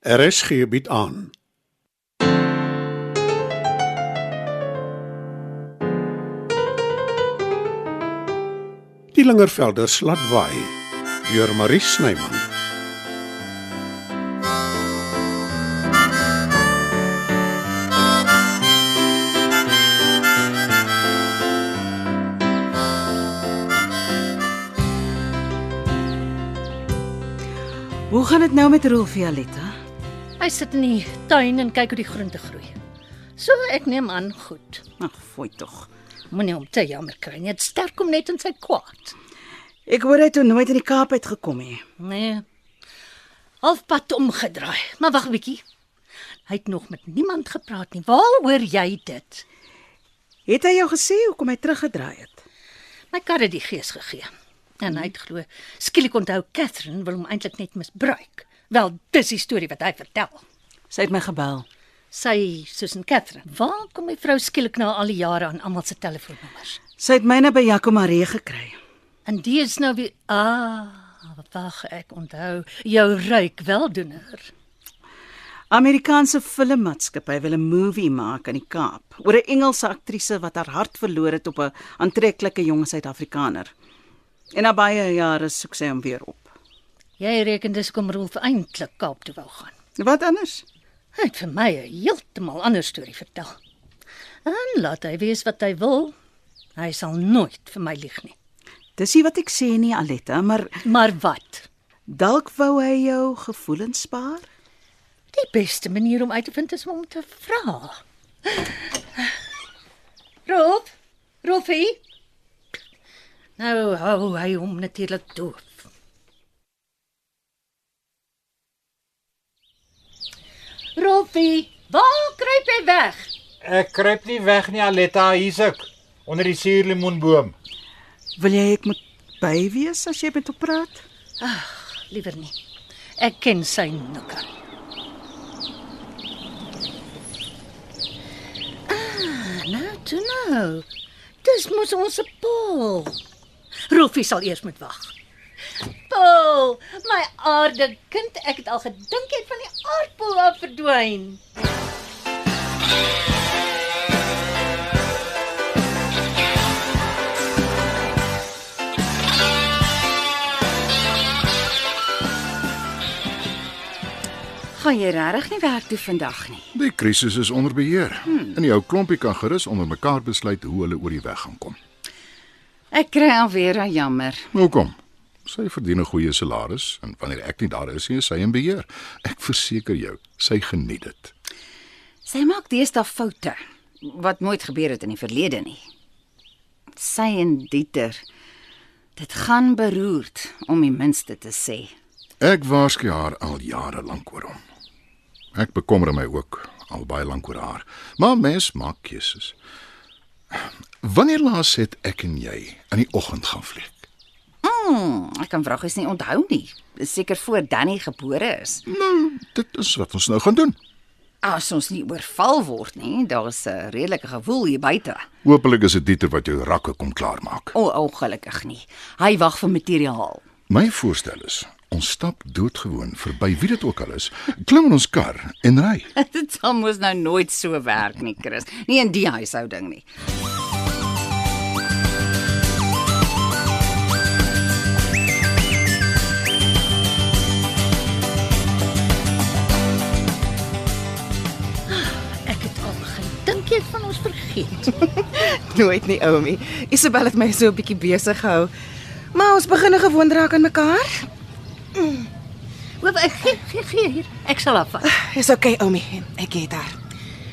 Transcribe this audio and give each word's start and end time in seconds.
RSG 0.00 0.68
bied 0.68 0.88
aan. 0.88 1.30
Die 9.12 9.24
Lingervelder 9.24 9.88
slatwaai 9.88 10.56
deur 11.32 11.52
Marie 11.54 11.80
Snyman. 11.80 12.32
Hoe 28.08 28.24
gaan 28.24 28.40
dit 28.40 28.52
nou 28.52 28.70
met 28.70 28.84
Rolfie 28.84 29.26
Aletta? 29.26 29.79
Hy 30.40 30.48
sit 30.48 30.72
in 30.72 30.80
die 30.80 31.00
tuin 31.28 31.60
en 31.60 31.68
kyk 31.76 31.90
hoe 31.92 31.98
die 32.00 32.06
groente 32.08 32.38
groei. 32.40 32.64
So 33.36 33.52
ek 33.76 33.84
neem 33.84 34.06
aan 34.08 34.30
goed. 34.32 34.78
Ag, 35.04 35.12
fooi 35.34 35.50
tog. 35.52 35.82
Moenie 36.32 36.54
hom 36.56 36.64
te 36.64 36.80
jammer 36.88 37.18
kry 37.20 37.36
nie. 37.36 37.52
Dit 37.52 37.60
sterk 37.66 38.00
hom 38.00 38.08
net 38.08 38.32
in 38.32 38.40
sy 38.40 38.54
kwaad. 38.56 39.12
Ek 39.84 40.08
hoor 40.08 40.24
hy 40.24 40.30
toe 40.32 40.46
nooit 40.48 40.72
in 40.72 40.80
die 40.80 40.86
Kaap 40.86 41.12
uitgekom 41.12 41.60
het. 41.60 41.84
Nee. 42.00 42.40
Halfpad 43.60 44.16
omgedraai. 44.16 44.80
Maar 45.04 45.12
wag 45.12 45.28
'n 45.28 45.36
bietjie. 45.36 45.60
Hy 46.48 46.56
het 46.56 46.72
nog 46.72 46.88
met 46.88 47.04
niemand 47.04 47.52
gepraat 47.52 47.92
nie. 47.92 48.02
Waar 48.06 48.40
hoor 48.40 48.64
jy 48.64 49.00
dit? 49.04 49.46
Het 50.48 50.62
hy 50.62 50.76
jou 50.80 50.88
gesê 50.88 51.20
hoekom 51.28 51.48
hy 51.48 51.56
teruggedraai 51.56 52.16
het? 52.16 52.44
My 53.12 53.20
kar 53.20 53.40
het 53.40 53.52
die 53.52 53.60
gees 53.60 53.90
gegee. 53.90 54.24
En 54.80 54.96
hy 54.96 55.12
het 55.12 55.18
glo 55.18 55.44
skielik 55.78 56.14
onthou 56.14 56.44
Catherine 56.52 57.04
wil 57.04 57.14
hom 57.14 57.26
eintlik 57.26 57.58
net 57.58 57.74
misbruik. 57.74 58.48
Wel, 58.70 58.92
dis 59.10 59.32
die 59.32 59.38
storie 59.42 59.66
wat 59.70 59.80
hy 59.82 59.90
vertel. 59.98 60.30
Sy 60.86 61.02
het 61.02 61.10
my 61.10 61.18
gebel. 61.24 61.64
Sy 62.14 62.62
Susan 62.70 63.02
Catherine. 63.02 63.50
Waar 63.58 63.88
kom 63.94 64.06
die 64.10 64.18
vrou 64.18 64.36
skielik 64.38 64.78
nou 64.78 64.86
al 64.90 65.10
die 65.10 65.18
jare 65.18 65.48
aan 65.50 65.58
almal 65.66 65.82
se 65.86 65.96
telefoonnommers? 65.98 66.76
Sy 66.94 67.18
het 67.18 67.26
myne 67.26 67.50
by 67.54 67.64
Jaco 67.66 67.90
Maree 67.94 68.28
gekry. 68.30 68.68
En 69.26 69.40
die 69.42 69.58
is 69.62 69.78
nou 69.82 69.90
weer 69.98 70.12
ah, 70.30 70.86
wag 71.50 71.82
ek 71.90 72.14
onthou 72.14 72.62
jou 72.86 73.06
ryk 73.26 73.64
weldoener. 73.66 74.50
Amerikaanse 75.74 76.38
filmmaatskappy 76.42 77.40
wil 77.42 77.54
'n 77.54 77.68
movie 77.74 78.10
maak 78.10 78.48
in 78.48 78.58
die 78.58 78.68
Kaap 78.68 79.18
oor 79.18 79.34
'n 79.34 79.50
Engelse 79.50 79.88
aktrise 79.88 80.38
wat 80.38 80.54
haar 80.54 80.70
hart 80.70 80.98
verloor 80.98 81.32
het 81.32 81.46
op 81.46 81.58
'n 81.58 81.72
aantreklike 81.98 82.62
jong 82.62 82.86
Suid-Afrikaner. 82.86 83.66
En 84.54 84.62
na 84.62 84.72
baie 84.72 85.14
jare 85.14 85.48
soek 85.48 85.74
sy 85.74 85.88
hom 85.88 86.00
weer 86.00 86.22
op. 86.22 86.49
Jy 87.20 87.42
reken 87.44 87.74
dis 87.76 87.90
kom 87.92 88.08
Rolf 88.14 88.36
eintlik 88.40 88.94
Kaap 89.00 89.24
toe 89.28 89.34
wou 89.36 89.48
gaan. 89.48 89.74
Wat 90.08 90.22
anders? 90.24 90.62
Hy 91.18 91.26
het 91.28 91.36
vir 91.42 91.48
my 91.52 91.70
'n 91.76 91.90
heeltemal 92.04 92.62
ander 92.62 92.82
storie 92.82 93.14
vertel. 93.16 93.48
En 94.46 94.80
laat 94.80 95.02
hy 95.04 95.16
wees 95.18 95.42
wat 95.44 95.60
hy 95.60 95.74
wil. 95.76 96.14
Hy 96.76 96.90
sal 96.92 97.12
nooit 97.12 97.60
vir 97.70 97.82
my 97.82 97.94
lieg 97.94 98.22
nie. 98.24 98.36
Dis 98.96 99.14
nie 99.14 99.22
wat 99.22 99.38
ek 99.38 99.50
sê 99.50 99.78
nie, 99.78 99.94
Aletta, 99.94 100.40
maar 100.42 100.68
Maar 100.84 101.12
wat? 101.20 101.68
dalk 102.06 102.50
wou 102.56 102.80
hy 102.82 103.04
jou 103.06 103.36
gevoelens 103.36 104.00
spaar? 104.00 104.40
Die 105.30 105.48
beste 105.52 105.88
manier 105.90 106.22
om 106.22 106.32
uit 106.32 106.44
te 106.44 106.50
vind 106.52 106.72
is 106.72 106.86
om 106.86 107.06
te 107.08 107.22
vra. 107.22 107.90
Rolf, 110.46 110.96
Rolfie. 111.44 111.98
Nou 113.56 113.94
hou 113.96 114.36
hy 114.38 114.54
hom 114.54 114.80
natuurlik 114.80 115.34
doof. 115.36 115.62
Rolfie, 121.00 121.68
waar 121.90 122.32
kruip 122.36 122.68
jy 122.68 122.78
weg? 122.88 123.20
Ek 123.80 123.92
kruip 123.96 124.26
nie 124.28 124.40
weg 124.44 124.70
nie, 124.72 124.82
Aletta, 124.84 125.30
hier's 125.36 125.60
ek 125.64 125.78
onder 126.30 126.44
die 126.48 126.56
suurlemoenboom. 126.56 127.52
Wil 128.40 128.56
jy 128.56 128.64
ek 128.74 128.88
moet 128.88 129.00
by 129.40 129.56
wees 129.72 130.06
as 130.10 130.20
jy 130.22 130.30
met 130.34 130.48
hom 130.52 130.58
praat? 130.60 131.02
Liewer 132.12 132.36
nie. 132.36 132.50
Ek 133.20 133.38
ken 133.44 133.62
sy 133.68 133.88
nikker. 133.92 134.44
Ah, 138.90 139.62
nou, 139.68 139.90
toe 140.08 140.20
nou. 140.26 140.66
Dis 141.46 141.68
mos 141.72 141.96
ons 141.96 142.20
Paul. 142.44 143.06
Rolfie 143.92 144.26
sal 144.26 144.44
eers 144.44 144.64
moet 144.66 144.80
wag. 144.82 145.00
Paul, 146.10 146.78
my 147.06 147.22
aarde 147.36 147.96
kind, 148.10 148.38
ek 148.50 148.62
het 148.62 148.68
al 148.68 148.82
gedink 148.82 149.30
jy 149.30 149.38
het 149.38 149.50
van 149.50 149.60
die 149.62 149.72
aardpool 149.94 150.40
af 150.42 150.58
verdwyn. 150.58 151.26
Gaan 164.80 164.96
jy 164.96 165.10
regtig 165.12 165.50
nie 165.52 165.60
werk 165.60 165.86
toe 165.86 165.98
vandag 166.00 166.38
nie? 166.48 166.62
Die 166.80 166.90
krisis 166.90 167.36
is 167.36 167.50
onder 167.52 167.74
beheer. 167.76 168.16
Hmm. 168.24 168.54
En 168.56 168.64
die 168.64 168.72
ou 168.72 168.80
klompie 168.82 169.20
kan 169.20 169.36
gerus 169.36 169.68
onder 169.68 169.86
mekaar 169.86 170.24
besluit 170.24 170.64
hoe 170.64 170.86
hulle 170.86 170.98
oor 170.98 171.14
die 171.14 171.20
weg 171.22 171.44
gaan 171.44 171.58
kom. 171.60 171.76
Ek 172.90 173.12
kry 173.14 173.28
alweer 173.30 173.78
'n 173.84 173.92
jammer. 173.92 174.34
Hoekom? 174.56 174.94
Sy 175.50 175.66
verdien 175.66 175.98
'n 175.98 176.06
goeie 176.06 176.32
salaris 176.32 176.98
en 177.02 177.14
wanneer 177.18 177.42
ek 177.42 177.60
nie 177.60 177.68
daar 177.68 177.90
is 177.90 178.08
nie, 178.08 178.18
is 178.18 178.26
sy 178.26 178.38
in 178.38 178.52
beheer. 178.52 178.86
Ek 179.24 179.40
verseker 179.40 179.96
jou, 179.96 180.18
sy 180.36 180.60
geniet 180.60 181.02
dit. 181.02 181.32
Sy 182.22 182.44
maak 182.44 182.68
deesdae 182.68 183.04
foute 183.04 183.56
wat 184.00 184.40
nooit 184.40 184.62
gebeur 184.62 184.90
het 184.90 185.02
in 185.02 185.08
die 185.08 185.18
verlede 185.18 185.60
nie. 185.60 185.78
Sy 186.94 187.34
en 187.42 187.66
Dieter. 187.66 188.14
Dit 189.14 189.32
gaan 189.32 189.74
beroerd 189.74 190.54
om 190.68 190.80
die 190.80 190.90
minste 190.92 191.38
te 191.38 191.50
sê. 191.50 191.90
Ek 192.38 192.64
waarsku 192.64 193.10
haar 193.10 193.36
al 193.38 193.58
jare 193.60 194.02
lank 194.02 194.32
oor 194.32 194.42
hom. 194.42 194.60
Ek 195.56 195.72
bekommer 195.72 196.14
my 196.14 196.24
ook 196.24 196.70
al 196.88 197.06
baie 197.06 197.24
lank 197.24 197.48
oor 197.48 197.58
haar. 197.58 197.86
Maar 198.16 198.38
mens 198.38 198.72
maak 198.72 199.02
keuses. 199.02 199.54
Wanneer 201.00 201.42
laas 201.42 201.74
het 201.74 201.96
ek 202.02 202.22
en 202.22 202.38
jy 202.38 202.76
in 202.90 203.02
die 203.02 203.10
oggend 203.10 203.46
gaan 203.46 203.62
vlieg? 203.62 203.99
Mm, 204.90 205.30
ek 205.42 205.50
kan 205.52 205.64
vragies 205.64 205.96
nie 205.98 206.08
onthou 206.10 206.44
nie. 206.50 206.64
Seker 207.06 207.38
voor 207.38 207.62
Danny 207.68 207.98
gebore 208.02 208.56
is. 208.60 208.80
Nou, 208.86 209.38
dit 209.54 209.76
is 209.78 209.94
wat 210.00 210.14
ons 210.18 210.28
nou 210.32 210.40
gaan 210.42 210.58
doen. 210.58 210.74
As 211.46 211.70
ons 211.72 211.88
nie 211.88 212.02
oorval 212.04 212.64
word 212.66 212.98
nie, 213.00 213.24
daar 213.26 213.46
is 213.48 213.64
'n 213.66 213.90
redelike 213.94 214.26
gewoel 214.28 214.64
hier 214.66 214.78
buite. 214.78 215.16
Hoopelik 215.44 215.82
is 215.82 215.92
dit 215.92 216.06
Dieter 216.06 216.28
wat 216.28 216.46
jou 216.46 216.62
rakke 216.64 216.92
kom 216.92 217.12
klaarmaak. 217.12 217.70
O, 217.74 217.88
oh, 217.88 218.08
ongelukkig 218.10 218.64
nie. 218.64 218.84
Hy 219.18 219.38
wag 219.38 219.58
vir 219.58 219.70
materiaal. 219.70 220.42
My 220.68 220.90
voorstel 220.90 221.40
is 221.44 221.64
ons 221.88 222.10
stap 222.10 222.42
doodgewoon 222.44 223.16
verby 223.16 223.56
wie 223.58 223.68
dit 223.68 223.84
ook 223.84 224.00
al 224.00 224.12
is, 224.12 224.30
klim 224.64 224.84
in 224.84 224.92
ons 224.92 225.08
kar 225.10 225.54
en 225.62 225.80
ry. 225.80 226.04
Dit 226.36 226.52
sal 226.52 226.74
mos 226.74 226.98
nou 226.98 227.14
nooit 227.14 227.50
so 227.50 227.82
werk 227.82 228.20
nie, 228.20 228.36
Chris. 228.38 228.64
Nie 228.86 229.00
in 229.00 229.10
die 229.10 229.26
huishouding 229.26 229.88
nie. 229.88 230.04
Vergeet. 244.50 244.92
Nooit 245.78 246.06
nie, 246.06 246.20
Oumi. 246.26 246.58
Isabel 246.88 247.24
het 247.24 247.34
my 247.34 247.50
so 247.52 247.70
'n 247.70 247.74
bietjie 247.74 247.96
besig 247.96 248.40
gehou. 248.40 248.68
Maar 249.34 249.54
ons 249.54 249.66
begin 249.66 249.90
nou 249.90 250.00
gewoond 250.02 250.32
raak 250.32 250.54
aan 250.54 250.60
mekaar. 250.60 251.08
Wat 253.00 253.16
ek 253.16 253.32
gee, 253.32 253.58
gee, 253.70 253.82
gee 253.82 254.08
hier. 254.10 254.26
Ek 254.46 254.58
sal 254.58 254.76
afvat. 254.76 255.06
Dis 255.34 255.50
oukei, 255.50 255.74
okay, 255.74 255.86
Oumi. 255.86 256.02
Ek 256.36 256.50
gee 256.50 256.68
daar. 256.68 256.90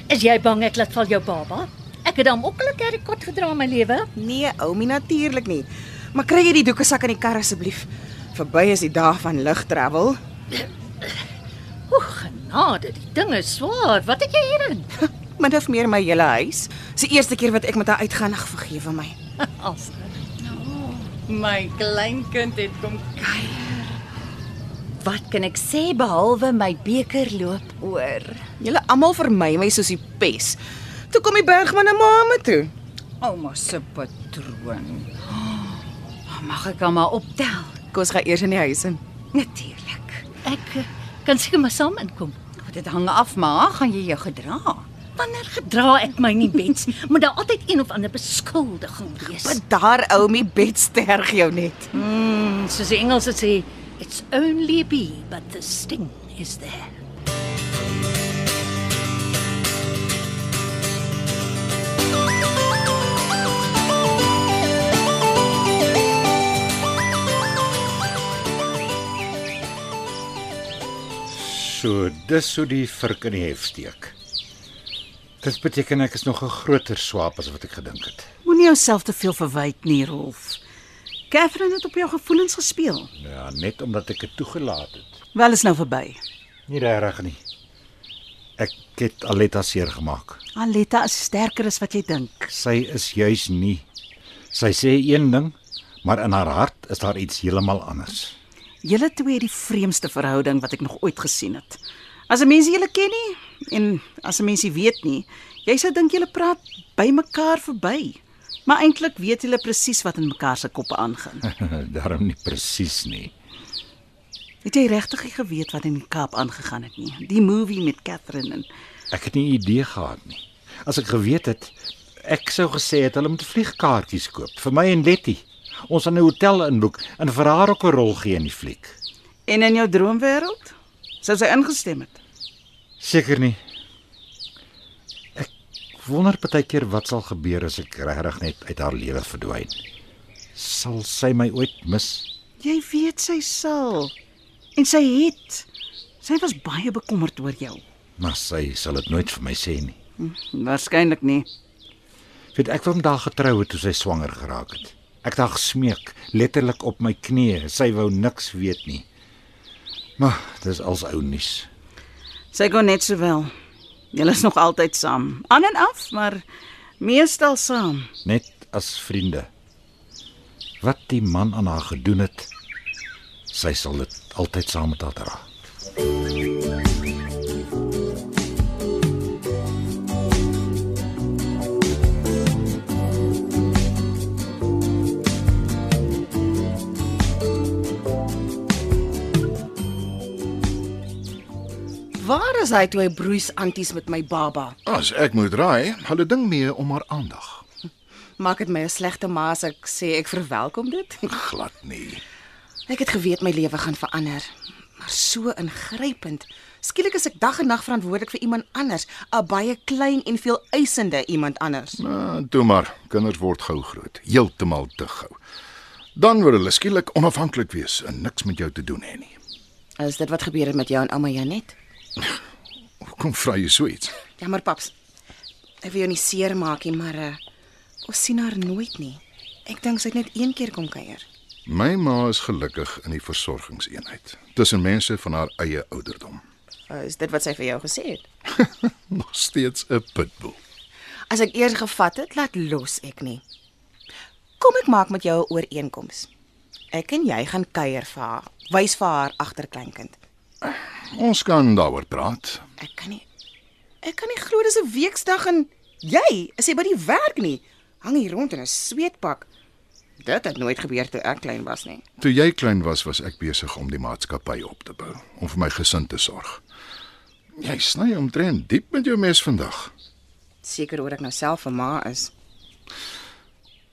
Is 0.10 0.22
jy 0.22 0.40
bang 0.42 0.64
ek 0.64 0.76
laat 0.76 0.94
val 0.94 1.06
jou 1.06 1.22
baba? 1.22 1.68
Ek 2.04 2.16
het 2.16 2.28
hom 2.28 2.46
ook 2.46 2.62
al 2.62 2.74
'n 2.74 2.78
keer 2.78 3.00
kot 3.04 3.24
gedra 3.24 3.52
in 3.52 3.58
my 3.58 3.66
lewe. 3.66 4.06
Nee, 4.14 4.52
Oumi, 4.60 4.86
natuurlik 4.86 5.48
nie. 5.48 5.66
Maar 6.14 6.26
kry 6.26 6.42
jy 6.46 6.54
die 6.54 6.64
doekesak 6.64 7.04
in 7.04 7.10
die 7.10 7.20
kar 7.20 7.36
asseblief? 7.38 7.86
Verby 8.34 8.72
is 8.72 8.80
die 8.80 8.92
dae 8.92 9.14
van 9.14 9.44
lug 9.44 9.66
travel. 9.66 10.16
O, 11.90 12.00
genade, 12.00 12.92
die 12.92 13.14
ding 13.14 13.34
is 13.34 13.56
swaar. 13.56 14.02
Wat 14.06 14.22
het 14.22 14.32
jy 14.32 14.44
hierin? 14.52 14.84
Min 15.38 15.56
of 15.56 15.68
meer 15.70 15.90
my 15.90 16.02
hele 16.02 16.26
huis. 16.40 16.66
Dis 16.96 17.06
die 17.06 17.16
eerste 17.18 17.38
keer 17.38 17.54
wat 17.54 17.66
ek 17.70 17.78
met 17.78 17.88
haar 17.88 18.02
uitgaan, 18.02 18.34
ag 18.34 18.48
vergewe 18.50 18.94
my. 18.96 19.08
Als 19.68 19.92
My 21.28 21.68
kleinkind 21.76 22.56
het 22.56 22.72
kom 22.82 22.96
kuier. 23.20 23.90
Wat 25.04 25.28
kan 25.32 25.44
ek 25.44 25.60
sê 25.60 25.92
behalwe 25.96 26.54
my 26.56 26.72
beker 26.86 27.28
loop 27.36 27.84
oor? 27.84 28.24
Julle 28.64 28.80
almal 28.88 29.16
vermy 29.16 29.54
my 29.60 29.68
soos 29.72 29.92
die 29.92 30.00
pes. 30.22 30.56
Toe 31.12 31.20
kom 31.24 31.36
die 31.36 31.46
bergman 31.48 31.88
na 31.88 31.94
mamma 31.96 32.40
toe. 32.48 32.62
Ouma 33.20 33.54
se 33.60 33.82
patroon. 33.96 34.88
Mag 36.48 36.68
ek 36.72 36.84
hom 36.86 36.96
maar 36.96 37.12
optel? 37.18 37.60
Kom 37.92 38.06
ons 38.06 38.16
gaan 38.16 38.28
eers 38.28 38.46
in 38.48 38.56
die 38.56 38.64
huis 38.64 38.86
in. 38.88 38.96
Natuurlik. 39.36 40.14
ek 40.48 40.68
kan 41.28 41.40
seker 41.40 41.60
maar 41.60 41.76
saam 41.76 41.98
inkom. 42.00 42.32
Dit 42.72 42.88
hang 42.94 43.08
af 43.10 43.36
maar 43.36 43.74
gaan 43.80 43.92
jy 43.92 44.06
jou 44.12 44.20
gedra? 44.28 44.78
Wanneer 45.18 45.48
gedra 45.50 45.96
ek 46.06 46.20
my 46.22 46.30
nie 46.38 46.50
bets, 46.54 46.86
moet 47.12 47.24
daar 47.26 47.40
altyd 47.42 47.66
een 47.66 47.82
of 47.82 47.94
ander 47.94 48.12
beskuldiging 48.14 49.16
wees. 49.28 49.48
Maar 49.48 49.64
daar 49.68 50.06
Oumi 50.20 50.44
bet 50.46 50.80
sterg 50.80 51.32
jou 51.34 51.50
net. 51.54 51.90
Mm, 51.92 52.68
soos 52.70 52.94
die 52.94 53.02
Engelse 53.02 53.34
sê, 53.34 53.56
it's 54.00 54.22
only 54.32 54.82
a 54.82 54.86
bee, 54.86 55.24
but 55.32 55.42
the 55.52 55.62
sting 55.62 56.10
is 56.38 56.58
there. 56.62 56.94
So, 71.78 72.10
dis 72.26 72.48
hoe 72.58 72.66
die 72.66 72.86
vurk 72.90 73.28
in 73.30 73.36
die 73.38 73.44
hef 73.48 73.66
steek. 73.70 74.17
Dit 75.48 75.62
beteken 75.64 76.04
ek 76.04 76.16
is 76.18 76.26
nog 76.28 76.42
'n 76.44 76.52
groter 76.52 76.98
swaap 77.00 77.38
as 77.40 77.48
wat 77.52 77.64
ek 77.64 77.78
gedink 77.80 78.04
het. 78.04 78.26
Moenie 78.44 78.66
jouself 78.66 79.04
te 79.04 79.14
veel 79.14 79.34
verwyd 79.34 79.84
nie, 79.84 80.06
Rolf. 80.06 80.58
Catherine 81.30 81.74
het 81.74 81.86
op 81.86 81.94
jou 81.94 82.10
gevoelens 82.10 82.54
gespeel. 82.54 83.08
Ja, 83.24 83.50
net 83.50 83.82
omdat 83.82 84.10
ek 84.10 84.20
dit 84.20 84.36
toegelaat 84.36 84.92
het. 84.92 85.12
Wel 85.34 85.52
is 85.52 85.62
nou 85.62 85.76
verby. 85.76 86.16
Nie 86.66 86.80
regtig 86.80 87.22
nie. 87.22 87.36
Ek 88.58 88.74
het 88.96 89.26
Aletta 89.26 89.62
seer 89.62 89.88
gemaak. 89.88 90.36
Aletta 90.54 91.04
is 91.04 91.24
sterker 91.24 91.66
as 91.66 91.80
wat 91.80 91.94
jy 91.94 92.04
dink. 92.04 92.50
Sy 92.50 92.84
is 92.92 93.12
juis 93.12 93.48
nie. 93.48 93.80
Sy 94.52 94.72
sê 94.72 95.00
een 95.00 95.32
ding, 95.32 95.54
maar 96.04 96.20
in 96.20 96.32
haar 96.32 96.48
hart 96.48 96.90
is 96.90 97.00
daar 97.00 97.18
iets 97.18 97.40
heeltemal 97.40 97.84
anders. 97.84 98.36
Julle 98.82 99.14
twee 99.14 99.34
het 99.34 99.48
die 99.48 99.52
vreemdste 99.52 100.10
verhouding 100.10 100.60
wat 100.62 100.74
ek 100.74 100.82
nog 100.82 100.98
ooit 101.02 101.20
gesien 101.20 101.56
het. 101.56 101.80
As 102.30 102.42
'n 102.42 102.48
mens 102.48 102.68
julle 102.68 102.90
ken 102.92 103.10
nie 103.10 103.36
en 103.78 104.02
as 104.24 104.40
'n 104.40 104.46
mens 104.46 104.64
nie 104.64 104.72
weet 104.72 105.04
nie, 105.04 105.26
jy 105.66 105.78
sou 105.78 105.92
dink 105.92 106.12
julle 106.12 106.28
praat 106.28 106.60
by 106.96 107.10
mekaar 107.12 107.60
verby. 107.60 108.16
Maar 108.66 108.82
eintlik 108.82 109.18
weet 109.18 109.42
julle 109.42 109.58
presies 109.58 110.02
wat 110.04 110.18
in 110.18 110.28
mekaar 110.28 110.58
se 110.58 110.70
koppe 110.70 110.96
aangaan. 110.96 111.40
Daarom 111.96 112.26
nie 112.26 112.36
presies 112.44 113.06
nie. 113.06 113.32
Het 114.64 114.76
jy 114.76 114.88
regtig 114.88 115.36
geweet 115.36 115.72
wat 115.72 115.86
in 115.86 115.94
die 115.94 116.08
Kaap 116.08 116.36
aangegaan 116.36 116.84
het 116.84 116.98
nie? 116.98 117.28
Die 117.28 117.42
movie 117.42 117.82
met 117.84 118.02
Catherine 118.04 118.54
en 118.54 118.66
Ek 119.12 119.24
het 119.24 119.34
nie 119.36 119.52
idee 119.54 119.84
gehad 119.84 120.20
nie. 120.26 120.42
As 120.86 120.98
ek 120.98 121.08
geweet 121.08 121.46
het, 121.46 121.72
ek 122.24 122.50
sou 122.52 122.68
gesê 122.68 123.04
het 123.04 123.16
hulle 123.16 123.30
moet 123.30 123.46
vliegkaartjies 123.46 124.28
koop 124.32 124.52
vir 124.60 124.72
my 124.74 124.86
en 124.92 125.04
Letty. 125.04 125.38
Ons 125.88 126.08
aan 126.08 126.18
'n 126.18 126.22
hotel 126.28 126.66
inboek 126.68 127.00
en 127.20 127.32
vir 127.32 127.46
haar 127.46 127.70
ook 127.70 127.84
'n 127.84 127.92
rol 127.96 128.14
gee 128.16 128.36
in 128.36 128.44
die 128.44 128.52
fliek. 128.52 128.86
en 129.48 129.62
in 129.64 129.74
jou 129.76 129.88
droomwêreld 129.90 130.74
sou 131.28 131.36
sy 131.36 131.50
ingestem 131.52 132.06
het. 132.06 132.22
Seker 133.04 133.42
nie. 133.44 133.54
Ek 135.36 135.52
wonder 136.08 136.38
baie 136.40 136.64
keer 136.64 136.88
wat 136.94 137.12
sal 137.12 137.24
gebeur 137.28 137.68
as 137.68 137.82
ek 137.84 138.00
regtig 138.08 138.40
net 138.46 138.64
uit 138.70 138.80
haar 138.80 138.96
lewe 138.96 139.24
verdwyn. 139.28 139.74
Sal 140.58 141.04
sy 141.06 141.34
my 141.38 141.50
ooit 141.52 141.76
mis? 141.86 142.08
Jy 142.64 142.80
weet 142.92 143.22
sy 143.22 143.42
sal. 143.46 144.08
En 144.80 144.88
sy 144.88 145.04
het. 145.04 145.64
Sy 146.24 146.40
was 146.42 146.56
baie 146.64 146.92
bekommerd 146.96 147.40
oor 147.44 147.56
jou. 147.60 147.76
Maar 148.24 148.38
sy 148.40 148.72
sal 148.80 148.98
dit 148.98 149.12
nooit 149.14 149.30
vir 149.30 149.44
my 149.46 149.54
sê 149.58 149.78
nie. 149.84 149.98
Waarskynlik 150.66 151.22
nie. 151.28 151.44
Weet 152.58 152.72
ek 152.74 152.88
wou 152.88 152.96
met 152.98 153.06
haar 153.06 153.22
getrou 153.28 153.60
het 153.60 153.70
toe 153.74 153.82
sy 153.84 153.94
swanger 153.94 154.32
geraak 154.34 154.74
het. 154.74 154.96
Ek 155.28 155.36
het 155.36 155.44
haar 155.44 155.54
gesmeek, 155.54 156.14
letterlik 156.34 156.82
op 156.88 157.04
my 157.04 157.12
knieë. 157.14 157.68
Sy 157.70 157.92
wou 157.94 158.08
niks 158.14 158.54
weet 158.58 158.82
nie. 158.90 159.04
Maar 160.18 160.40
dis 160.64 160.82
als 160.82 161.04
ou 161.06 161.22
nuus. 161.22 161.68
Sy 162.52 162.70
kon 162.74 162.90
net 162.90 163.04
sowel. 163.06 163.46
Julle 164.18 164.34
is 164.34 164.42
nog 164.42 164.58
altyd 164.58 164.96
saam. 164.96 165.42
Aan 165.48 165.64
en 165.64 165.78
af, 165.78 166.12
maar 166.12 166.42
meestal 166.98 167.56
saam. 167.56 168.08
net 168.26 168.52
as 168.70 169.00
vriende. 169.00 169.46
Wat 170.82 170.98
die 171.08 171.22
man 171.22 171.54
aan 171.56 171.66
haar 171.66 171.82
gedoen 171.82 172.20
het, 172.20 172.48
sy 173.46 173.74
sal 173.74 173.98
dit 173.98 174.22
altyd 174.34 174.70
saam 174.70 174.90
met 174.90 175.02
haar 175.02 175.14
dra. 175.14 176.97
Waar 192.28 192.58
is 192.60 192.74
hy 192.76 192.82
toe 192.92 193.00
hy 193.00 193.08
broeis 193.16 193.46
anties 193.56 193.94
met 193.96 194.10
my 194.12 194.18
baba? 194.28 194.74
As 194.92 195.14
ek 195.16 195.32
moet 195.38 195.54
raai, 195.56 195.94
hulle 196.10 196.26
ding 196.28 196.42
mee 196.52 196.74
om 196.76 196.90
haar 196.92 197.06
aandag. 197.14 197.46
Maak 198.36 198.60
dit 198.60 198.68
my 198.68 198.82
'n 198.84 198.92
slegte 198.92 199.30
ma 199.32 199.52
as 199.52 199.64
ek 199.64 199.88
sê 199.88 200.20
ek 200.20 200.28
verwelkom 200.28 200.90
dit? 200.90 201.16
Glad 201.24 201.72
nie. 201.84 202.20
Ek 202.90 203.00
het 203.00 203.16
geweet 203.16 203.42
my 203.42 203.52
lewe 203.52 203.78
gaan 203.78 203.96
verander, 203.96 204.44
maar 205.00 205.10
so 205.10 205.56
ingrypend. 205.56 206.46
Skielik 206.82 207.16
is 207.16 207.28
ek 207.28 207.40
dag 207.40 207.60
en 207.60 207.68
nag 207.68 207.84
verantwoordelik 207.84 208.32
vir 208.32 208.42
iemand 208.42 208.66
anders, 208.74 209.08
'n 209.32 209.46
baie 209.46 209.78
klein 209.86 210.22
en 210.24 210.38
veel 210.38 210.60
eisende 210.72 211.26
iemand 211.26 211.60
anders. 211.60 211.94
Nou, 211.98 212.48
toe 212.50 212.64
maar, 212.64 212.94
kinders 213.08 213.38
word 213.38 213.62
gou 213.62 213.82
groot, 213.82 214.20
heeltemal 214.24 214.88
te 214.98 215.08
gou. 215.08 215.32
Dan 216.16 216.42
word 216.44 216.56
hulle 216.56 216.72
skielik 216.72 217.10
onafhanklik 217.16 217.72
wees 217.72 218.04
en 218.04 218.22
niks 218.22 218.44
met 218.44 218.58
jou 218.58 218.72
te 218.72 218.84
doen 218.84 219.02
hê 219.02 219.18
nie. 219.18 219.38
Is 219.98 220.18
dit 220.18 220.30
wat 220.30 220.44
gebeur 220.44 220.66
het 220.66 220.76
met 220.76 220.90
jou 220.90 221.02
en 221.02 221.12
ouma 221.12 221.30
Janet? 221.30 221.76
Hoekom 223.06 223.34
vra 223.34 223.56
jy 223.58 223.70
so 223.70 223.88
iets? 223.88 224.12
Jammer 224.38 224.62
paps. 224.62 224.92
Ek 225.82 225.92
wil 225.92 226.04
jou 226.04 226.10
nie 226.12 226.20
seermaak 226.20 226.86
nie, 226.86 226.96
maar 226.98 227.16
uh, 227.16 227.32
ons 228.08 228.24
sien 228.24 228.40
haar 228.40 228.58
nooit 228.58 228.98
nie. 229.02 229.16
Ek 229.68 229.82
dink 229.84 230.00
sy 230.00 230.12
het 230.12 230.18
net 230.20 230.30
een 230.38 230.54
keer 230.58 230.72
kom 230.72 230.88
kuier. 230.90 231.24
My 231.68 231.96
ma 232.00 232.28
is 232.30 232.40
gelukkig 232.46 233.00
in 233.06 233.12
die 233.12 233.24
versorgingseenheid 233.24 234.38
tussen 234.56 234.82
mense 234.82 235.18
van 235.18 235.34
haar 235.34 235.52
eie 235.62 235.84
ouderdom. 235.90 236.40
Uh, 236.88 237.04
is 237.04 237.18
dit 237.20 237.32
wat 237.34 237.44
sy 237.44 237.54
vir 237.58 237.66
jou 237.74 237.80
gesê 237.84 238.06
het? 238.16 238.24
Nog 239.20 239.36
steeds 239.36 239.86
'n 239.90 240.04
pitbull. 240.14 240.56
As 241.28 241.44
ek 241.44 241.56
eers 241.56 241.76
gevat 241.76 242.18
het, 242.18 242.36
laat 242.36 242.56
los 242.56 243.00
ek 243.04 243.22
nie. 243.22 243.42
Kom 244.64 244.78
ek 244.80 244.88
maak 244.88 245.10
met 245.10 245.24
jou 245.24 245.44
'n 245.44 245.52
ooreenkoms. 245.54 246.28
Ek 246.92 247.12
en 247.12 247.26
jy 247.28 247.46
gaan 247.46 247.66
kuier 247.72 248.06
vir 248.06 248.24
haar. 248.24 248.48
Wys 248.72 248.96
vir 248.96 249.08
haar 249.08 249.34
agterkleinkind. 249.38 250.18
Ons 251.16 251.44
kan 251.44 251.76
daaroor 251.76 252.06
praat. 252.06 252.62
Ek 252.84 252.92
kan 252.96 253.10
nie 253.10 253.24
Ek 254.08 254.16
kan 254.16 254.30
nie 254.32 254.40
glo 254.40 254.62
dis 254.64 254.78
'n 254.78 254.92
weksdag 254.94 255.46
en 255.48 255.68
jy 256.00 256.52
is 256.56 256.68
jy 256.68 256.76
by 256.76 256.84
die 256.84 257.06
werk 257.06 257.38
nie. 257.38 257.62
Hang 258.00 258.16
hier 258.16 258.32
rond 258.32 258.54
in 258.54 258.60
'n 258.60 258.66
sweetpak. 258.66 259.46
Dit 260.24 260.44
het 260.44 260.58
nooit 260.58 260.80
gebeur 260.80 261.10
toe 261.10 261.22
ek 261.22 261.42
klein 261.42 261.64
was 261.64 261.86
nie. 261.86 262.04
Toe 262.20 262.34
jy 262.34 262.52
klein 262.52 262.84
was, 262.84 263.04
was 263.04 263.22
ek 263.22 263.38
besig 263.38 263.78
om 263.78 263.90
die 263.90 264.00
maatskappy 264.00 264.62
op 264.62 264.84
te 264.84 264.94
bou, 264.94 265.16
om 265.40 265.48
vir 265.48 265.58
my 265.58 265.70
gesin 265.70 266.08
te 266.08 266.18
sorg. 266.18 266.62
Jy 267.60 267.78
sny 267.78 268.16
omtrent 268.16 268.68
diep 268.70 268.92
met 268.92 269.06
jou 269.06 269.18
mes 269.18 269.42
vandag. 269.44 269.94
Seker 270.62 271.02
oor 271.02 271.14
ek 271.14 271.22
nou 271.22 271.32
self 271.32 271.66
'n 271.66 271.76
ma 271.76 272.04
is. 272.06 272.32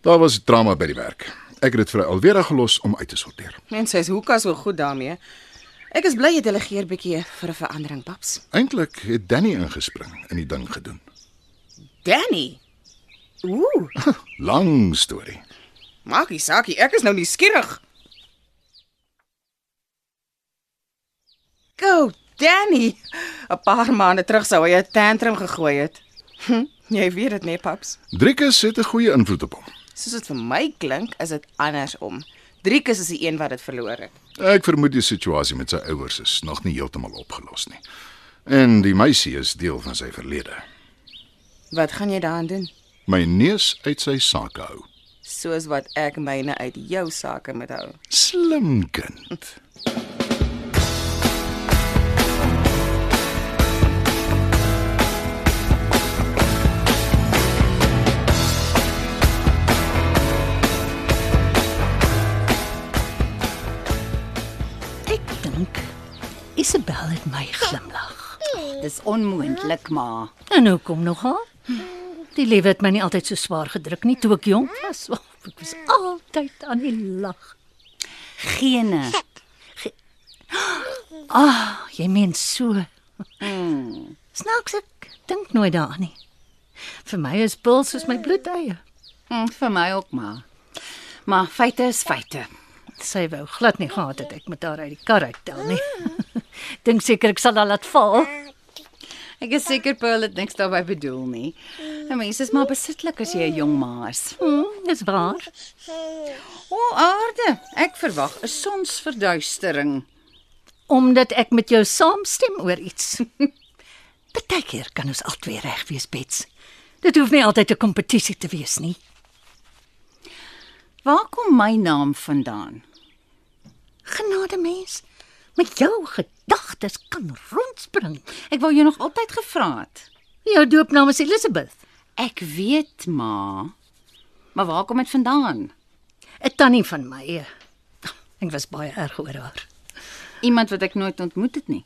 Daar 0.03 0.19
was 0.19 0.39
drama 0.45 0.77
by 0.77 0.87
die 0.87 0.95
werk. 0.95 1.33
Ek 1.61 1.73
het 1.73 1.77
dit 1.77 1.91
vir 1.91 2.05
Alvera 2.05 2.43
gelos 2.43 2.81
om 2.81 2.97
uit 2.97 3.09
te 3.09 3.17
sorteer. 3.17 3.57
Mense 3.71 3.99
is 3.99 4.09
hoekas 4.09 4.43
so 4.43 4.55
goed 4.55 4.77
daarmee. 4.77 5.19
Ek 5.95 6.07
is 6.09 6.17
bly 6.19 6.33
jy 6.35 6.43
delegeer 6.43 6.87
bietjie 6.91 7.21
vir 7.39 7.51
'n 7.53 7.55
verandering, 7.61 8.03
paps. 8.03 8.41
Eintlik 8.51 8.99
het 9.07 9.29
Danny 9.29 9.53
ingespring 9.55 10.15
in 10.31 10.37
die 10.37 10.47
ding 10.47 10.67
gedoen. 10.67 11.01
Danny. 12.03 12.59
Ooh, 13.45 13.89
Lang 14.49 14.95
storie. 14.97 15.41
maak 16.05 16.29
nie 16.31 16.39
saak 16.39 16.67
nie, 16.69 16.77
ek 16.77 16.93
is 16.99 17.03
nou 17.03 17.15
nuuskierig. 17.15 17.81
Go, 21.77 22.11
Danny. 22.37 22.97
'n 23.51 23.59
Paar 23.65 23.93
maande 23.93 24.25
terug 24.25 24.47
sou 24.47 24.65
hy 24.67 24.75
'n 24.75 24.91
tantrum 24.93 25.37
gegooi 25.37 25.75
het. 25.79 26.03
Hm, 26.47 26.67
jy 26.89 27.11
weet 27.13 27.31
dit 27.31 27.45
nee, 27.45 27.59
paps. 27.59 27.99
Driekus 28.11 28.61
het 28.63 28.79
'n 28.79 28.83
goeie 28.91 29.13
invloed 29.13 29.43
op 29.43 29.55
hom. 29.55 29.65
Soos 29.95 30.13
dit 30.13 30.27
vir 30.27 30.37
my 30.37 30.75
klink, 30.79 31.15
is 31.23 31.29
dit 31.29 31.47
andersom. 31.57 32.23
Driekus 32.63 32.99
is 32.99 33.09
die 33.15 33.27
een 33.27 33.37
wat 33.39 33.51
dit 33.51 33.61
verloor 33.63 33.97
het. 33.97 34.11
Ek 34.43 34.65
vermoed 34.67 34.91
die 34.91 35.05
situasie 35.05 35.55
met 35.55 35.71
sy 35.71 35.79
ouers 35.87 36.17
is 36.19 36.41
nog 36.43 36.65
nie 36.65 36.73
heeltemal 36.75 37.13
opgelos 37.21 37.69
nie. 37.71 37.79
En 38.51 38.81
die 38.83 38.95
meisie 38.95 39.37
is 39.39 39.55
deel 39.55 39.79
van 39.85 39.95
sy 39.95 40.11
verlede. 40.11 40.57
Wat 41.71 41.95
gaan 41.95 42.11
jy 42.11 42.19
daaraan 42.25 42.51
doen? 42.51 42.67
My 43.07 43.23
neus 43.25 43.75
uit 43.87 44.03
sy 44.03 44.19
sake 44.19 44.67
hou. 44.67 44.83
Soos 45.23 45.69
wat 45.71 45.87
ek 45.95 46.19
myne 46.19 46.59
uit 46.59 46.75
jou 46.91 47.07
sake 47.15 47.55
moet 47.55 47.71
hou. 47.71 47.93
Slim 48.11 48.91
kind. 48.91 49.55
Dis 68.95 69.03
onmoontlik, 69.03 69.89
ma. 69.91 70.31
En 70.55 70.67
hoe 70.67 70.79
kom 70.79 71.03
nogal? 71.03 71.41
Die 72.35 72.45
lewe 72.47 72.69
het 72.69 72.83
my 72.83 72.93
nie 72.95 73.01
altyd 73.03 73.27
so 73.27 73.35
swaar 73.35 73.67
gedruk 73.73 74.05
nie 74.07 74.15
toe 74.23 74.37
ek 74.37 74.47
jonk 74.47 74.71
was. 74.85 75.09
Oh, 75.11 75.19
ek 75.51 75.57
was 75.59 75.73
altyd 75.91 76.63
aan 76.71 76.85
die 76.85 76.93
lag. 77.25 77.57
Gene. 78.55 79.09
Ah, 81.35 81.89
jy 81.97 82.05
meen 82.07 82.37
so. 82.39 82.85
Snaaks 84.39 84.77
ek 84.79 85.09
dink 85.27 85.51
nooit 85.57 85.73
daaraan 85.75 86.05
nie. 86.05 86.13
Vir 87.11 87.23
my 87.25 87.33
is 87.43 87.57
pil 87.59 87.83
soos 87.83 88.07
my 88.07 88.21
bloedeie. 88.23 88.77
Hm, 89.33 89.51
vir 89.57 89.75
my 89.75 89.89
ook 89.97 90.15
maar. 90.15 90.45
Maar 91.27 91.51
feite 91.51 91.89
is 91.91 92.05
feite. 92.07 92.47
Sy 93.03 93.27
wou 93.35 93.43
glad 93.57 93.83
nie 93.83 93.91
gehad 93.91 94.23
het 94.23 94.39
ek 94.39 94.47
met 94.53 94.63
haar 94.63 94.85
uit 94.85 94.95
die 94.95 95.03
kar 95.03 95.27
uittel 95.27 95.67
nie. 95.73 95.83
dink 96.87 97.03
seker 97.03 97.35
ek 97.35 97.43
sal 97.43 97.59
haar 97.59 97.73
laat 97.73 97.91
val. 97.91 98.23
Ek 99.41 99.53
is 99.59 99.65
seker 99.67 99.95
Pearl 99.99 100.23
het 100.23 100.35
niks 100.35 100.55
daarby 100.55 100.83
bedoel 100.95 101.27
nie. 101.27 101.55
'n 102.11 102.17
Mens 102.17 102.41
is 102.41 102.51
maar 102.53 102.67
besitlik 102.67 103.21
as 103.21 103.33
jy 103.35 103.51
'n 103.51 103.55
jong 103.55 103.79
ma 103.79 104.09
is. 104.09 104.35
Hm, 104.39 104.87
dis 104.87 105.03
waar. 105.03 105.43
O, 106.71 106.79
aarde. 106.95 107.61
Ek 107.77 107.97
verwag 107.97 108.43
'n 108.43 108.49
sonsverduistering. 108.49 110.05
Omdat 110.87 111.33
ek 111.33 111.51
met 111.51 111.69
jou 111.69 111.85
saamstem 111.85 112.61
oor 112.61 112.79
iets. 112.79 113.21
Partykeer 114.35 114.89
kan 114.93 115.07
ons 115.07 115.23
albei 115.23 115.59
reg 115.61 115.89
wees, 115.89 116.09
Bets. 116.09 116.47
Dit 117.01 117.17
hoef 117.17 117.31
nie 117.31 117.45
altyd 117.45 117.71
'n 117.71 117.77
kompetisie 117.77 118.37
te 118.37 118.49
wees 118.49 118.79
nie. 118.79 118.97
Waar 121.05 121.29
kom 121.31 121.57
my 121.57 121.77
naam 121.77 122.15
vandaan? 122.15 122.83
Genade 124.03 124.57
mens, 124.57 125.03
met 125.59 125.79
jou 125.79 125.93
gedagtes 126.07 126.99
kan 127.09 127.37
rondspring. 127.51 128.21
Ek 128.51 128.61
wou 128.61 128.73
jou 128.75 128.85
nog 128.85 128.99
altyd 128.99 129.33
gevra 129.39 129.71
het. 129.85 130.09
Jou 130.45 130.67
doopnaam 130.67 131.09
is 131.09 131.23
Elizabeth. 131.25 131.75
Ek 132.21 132.43
weet, 132.45 133.07
ma. 133.07 133.73
Maar 134.53 134.67
waar 134.67 134.85
kom 134.85 135.01
dit 135.03 135.11
vandaan? 135.11 135.73
'n 136.45 136.55
Tannie 136.57 136.85
van 136.85 137.09
my. 137.09 137.47
Ek 138.39 138.51
was 138.51 138.69
baie 138.69 138.93
erg 138.93 139.19
oor 139.19 139.35
haar. 139.35 139.67
Iemand 140.41 140.71
wat 140.71 140.83
ek 140.83 140.95
nooit 140.95 141.21
ontmoet 141.21 141.55
het 141.55 141.69
nie. 141.69 141.85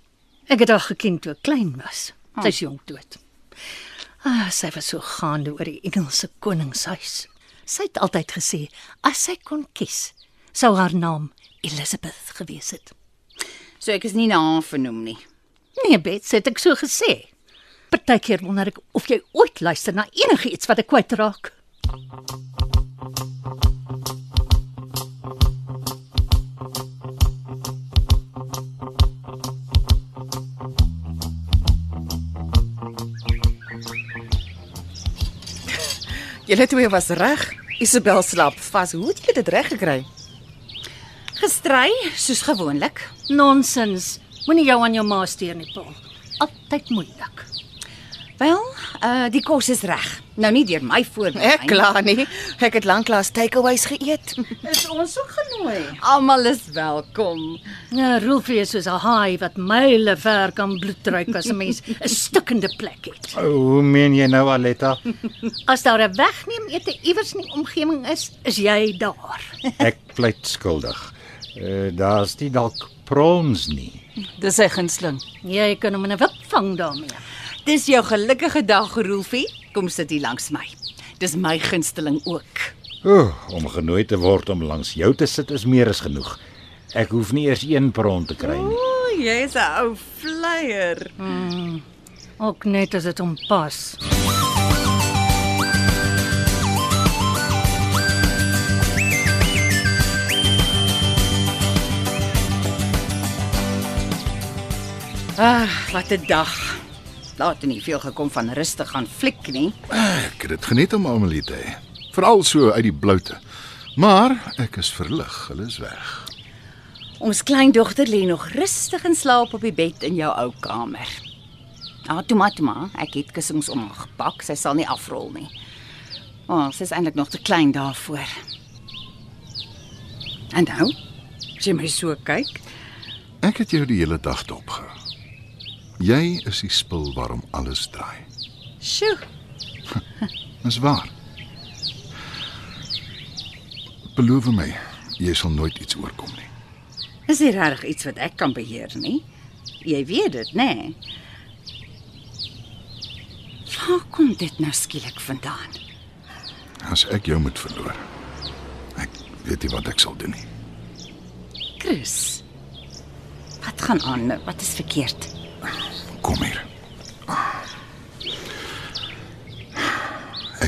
Ek 0.49 0.59
het 0.59 0.69
haar 0.69 0.81
geken 0.81 1.19
toe 1.19 1.33
ek 1.33 1.43
klein 1.43 1.77
was. 1.77 2.13
Sy 2.43 2.49
is 2.49 2.59
jonk 2.59 2.87
dood. 2.87 3.19
Ah, 4.27 4.51
sy 4.51 4.71
was 4.75 4.91
so 4.91 4.99
gaande 5.01 5.53
oor 5.55 5.65
die 5.65 5.81
Engelse 5.87 6.31
koningshuis. 6.43 7.29
Sy 7.65 7.87
het 7.87 8.01
altyd 8.03 8.33
gesê 8.33 8.61
as 9.07 9.21
sy 9.29 9.37
kon 9.45 9.67
kies, 9.79 10.13
sou 10.53 10.75
haar 10.75 10.95
naam 10.95 11.31
Elizabeth 11.63 12.33
gewees 12.39 12.73
het. 12.75 12.95
So 13.79 13.95
ek 13.95 14.09
is 14.09 14.15
nie 14.19 14.27
na 14.27 14.41
haar 14.43 14.65
vernoem 14.67 15.05
nie. 15.07 15.19
Nee, 15.85 15.99
Bets, 16.03 16.35
het 16.35 16.51
ek 16.51 16.59
so 16.59 16.75
gesê. 16.79 17.29
Partykeer 17.93 18.43
wonder 18.43 18.73
ek 18.73 18.83
of 18.99 19.07
jy 19.09 19.21
ooit 19.39 19.63
luister 19.63 19.95
na 19.95 20.09
enigiets 20.13 20.67
wat 20.69 20.83
ek 20.83 20.91
kwytraak. 20.91 21.55
Julle 36.49 36.65
twee 36.67 36.89
was 36.89 37.11
reg. 37.13 37.43
Isabel 37.79 38.23
slaap 38.25 38.57
vas. 38.73 38.93
Hoe 38.97 39.13
het 39.13 39.21
jy 39.23 39.37
dit 39.37 39.49
reg 39.53 39.69
gekry? 39.77 40.01
Gestry 41.39 41.93
soos 42.19 42.43
gewoonlik. 42.43 43.05
Nonsens. 43.31 44.17
Moenie 44.49 44.67
jou 44.67 44.81
aan 44.83 44.97
jou 44.97 45.05
ma 45.07 45.21
steur 45.29 45.55
nie, 45.55 45.69
Paul. 45.75 45.93
Altyd 46.43 46.91
moeilik. 46.91 47.45
Wel, 48.39 48.61
uh 49.03 49.27
die 49.35 49.43
kos 49.43 49.69
is 49.71 49.81
reg. 49.87 50.07
Nou 50.39 50.53
nie 50.55 50.63
deur 50.67 50.85
my 50.87 51.01
voorbeeld 51.03 51.43
Ek 51.43 51.65
klaar 51.71 51.99
nie. 52.07 52.23
Ek 52.63 52.77
het 52.79 52.87
lanklaas 52.87 53.33
takeaways 53.35 53.89
geëet. 53.91 54.37
Is 54.71 54.85
ons 54.91 55.17
ook 55.19 55.33
genooi? 55.35 55.81
Almal 56.07 56.47
is 56.53 56.63
welkom. 56.77 57.43
Ja, 57.91 58.17
Rolfie 58.23 58.61
is 58.63 58.71
soos 58.75 58.87
'n 58.87 59.03
haai 59.03 59.39
wat 59.43 59.59
myle 59.59 60.15
ver 60.17 60.53
kan 60.55 60.79
bloedruik 60.79 61.35
as 61.35 61.51
'n 61.51 61.57
mens 61.59 61.83
'n 61.83 62.09
stikkende 62.09 62.71
plek 62.79 63.11
het. 63.11 63.33
Hoe 63.35 63.83
meen 63.83 64.15
jy 64.15 64.27
nou, 64.27 64.47
Aletta? 64.51 64.97
As 65.67 65.83
daar 65.83 66.03
'n 66.03 66.15
wegneem 66.15 66.69
ete 66.71 66.95
iewers 67.03 67.35
in 67.35 67.43
die 67.43 67.53
omgewing 67.53 68.07
is, 68.07 68.31
is 68.45 68.57
jy 68.57 68.95
daar. 68.99 69.43
Ek 69.79 69.99
pleit 70.15 70.47
skuldig. 70.47 71.18
Uh, 71.59 71.91
Daar's 71.97 72.37
nie 72.41 72.51
dalk 72.51 72.89
prawns 73.05 73.67
nie. 73.69 73.93
Dis 74.41 74.57
sy 74.59 74.69
gunsteling. 74.69 75.19
Jy 75.43 75.77
kan 75.81 75.95
hom 75.95 76.05
in 76.05 76.13
'n 76.13 76.19
wip 76.19 76.37
vang 76.49 76.77
daarmee. 76.77 77.09
Dis 77.65 77.87
jou 77.87 78.03
gelukkige 78.03 78.65
dag, 78.65 78.95
Rolfie. 78.97 79.47
Kom 79.75 79.89
sit 79.89 80.11
hier 80.11 80.21
langs 80.21 80.51
my. 80.51 80.67
Dis 81.19 81.35
my 81.37 81.59
gunsteling 81.59 82.21
ook. 82.27 82.73
Ooh, 83.05 83.33
om 83.53 83.69
genooi 83.69 84.05
te 84.05 84.17
word 84.19 84.49
om 84.49 84.63
langs 84.63 84.95
jou 84.95 85.15
te 85.15 85.27
sit 85.27 85.51
is 85.51 85.65
meer 85.65 85.89
as 85.89 86.01
genoeg. 86.01 86.39
Ek 86.95 87.11
hoef 87.11 87.33
nie 87.33 87.47
eers 87.47 87.63
een 87.63 87.93
prawn 87.93 88.25
te 88.27 88.35
kry 88.35 88.57
nie. 88.57 88.75
O, 88.75 89.09
jy's 89.19 89.55
'n 89.55 89.83
ou 89.83 89.95
flyer. 90.19 91.11
Ook 92.39 92.65
net 92.65 92.95
as 92.95 93.03
dit 93.05 93.19
hom 93.19 93.37
pas. 93.49 93.97
Ah, 105.39 105.71
wat 105.93 106.11
'n 106.11 106.27
dag. 106.27 106.79
Laat 107.37 107.63
nie 107.63 107.83
veel 107.83 108.01
gekom 108.01 108.31
van 108.31 108.51
rustig 108.51 108.91
gaan 108.91 109.07
fliek 109.07 109.47
nie. 109.51 109.73
Ek 109.89 110.43
het 110.43 110.49
dit 110.49 110.65
geniet 110.65 110.95
om 110.95 111.07
Amelie 111.07 111.43
te 111.43 111.53
hê. 111.55 111.75
Veral 112.13 112.43
so 112.43 112.71
uit 112.71 112.83
die 112.83 112.93
bloute. 112.93 113.39
Maar 113.97 114.53
ek 114.57 114.77
is 114.77 114.91
verlig, 114.91 115.49
hulle 115.49 115.67
is 115.67 115.79
weg. 115.79 116.27
Ons 117.19 117.43
kleindogter 117.43 118.07
lê 118.07 118.27
nog 118.27 118.49
rustig 118.49 119.05
in 119.05 119.15
slaap 119.15 119.55
op 119.55 119.61
die 119.61 119.73
bed 119.73 120.03
in 120.03 120.15
jou 120.15 120.37
ou 120.39 120.53
kamer. 120.61 121.09
Ah, 122.07 122.19
toe 122.19 122.37
maar, 122.37 122.51
toe 122.51 122.65
maar. 122.65 122.89
Ek 122.95 123.15
het 123.15 123.31
kussings 123.31 123.69
om 123.69 123.79
haar 123.79 124.07
gepak. 124.07 124.43
Sy 124.43 124.55
sal 124.55 124.75
nie 124.75 124.89
afrol 124.89 125.31
nie. 125.35 125.61
Maar 126.47 126.67
oh, 126.67 126.73
sy 126.73 126.83
is 126.83 126.91
eintlik 126.91 127.15
nog 127.15 127.29
te 127.29 127.39
klein 127.39 127.73
daarvoor. 127.73 128.29
En 130.53 130.65
nou? 130.65 130.95
As 131.59 131.65
jy 131.65 131.73
my 131.73 131.87
so 131.87 132.17
kyk, 132.25 132.61
Ek 133.41 133.61
het 133.63 133.71
jou 133.71 133.85
die 133.87 134.01
hele 134.01 134.19
dag 134.19 134.41
dopgehou. 134.51 134.98
Jy 135.99 136.39
is 136.47 136.61
die 136.63 136.71
spil 136.71 137.09
waarom 137.17 137.43
alles 137.51 137.87
draai. 137.91 138.23
sjoe, 138.81 139.19
Dis 140.63 140.79
waar. 140.79 141.09
Beloof 144.15 144.47
my, 144.55 144.69
jy 145.19 145.35
sal 145.35 145.51
nooit 145.51 145.79
iets 145.83 145.97
oorkom 145.99 146.31
nie. 146.37 146.47
is 147.29 147.41
nie 147.45 147.51
regtig 147.53 147.85
iets 147.91 148.05
wat 148.09 148.19
ek 148.19 148.37
kan 148.41 148.53
beheer 148.57 148.95
nie. 148.97 149.23
Jy 149.85 150.05
weet 150.07 150.33
dit, 150.33 150.53
né? 150.55 150.69
Nee? 150.75 150.95
Waar 153.79 154.05
kom 154.11 154.35
dit 154.37 154.59
nou 154.59 154.73
skielik 154.73 155.21
vandaan? 155.21 155.77
As 156.91 157.05
ek 157.15 157.27
jou 157.31 157.39
moet 157.41 157.59
verloor. 157.59 157.95
Ek 158.97 159.11
weet 159.45 159.63
nie 159.63 159.71
wat 159.75 159.89
ek 159.89 160.01
sal 160.03 160.17
doen 160.19 160.35
nie. 160.35 160.47
Chris. 161.79 162.43
Wat 163.65 163.83
gaan 163.83 164.03
aan? 164.03 164.33
Wat 164.45 164.61
is 164.61 164.75
verkeerd? 164.79 165.29
Kom 166.21 166.43
hier. 166.43 166.59
Ek 170.61 170.68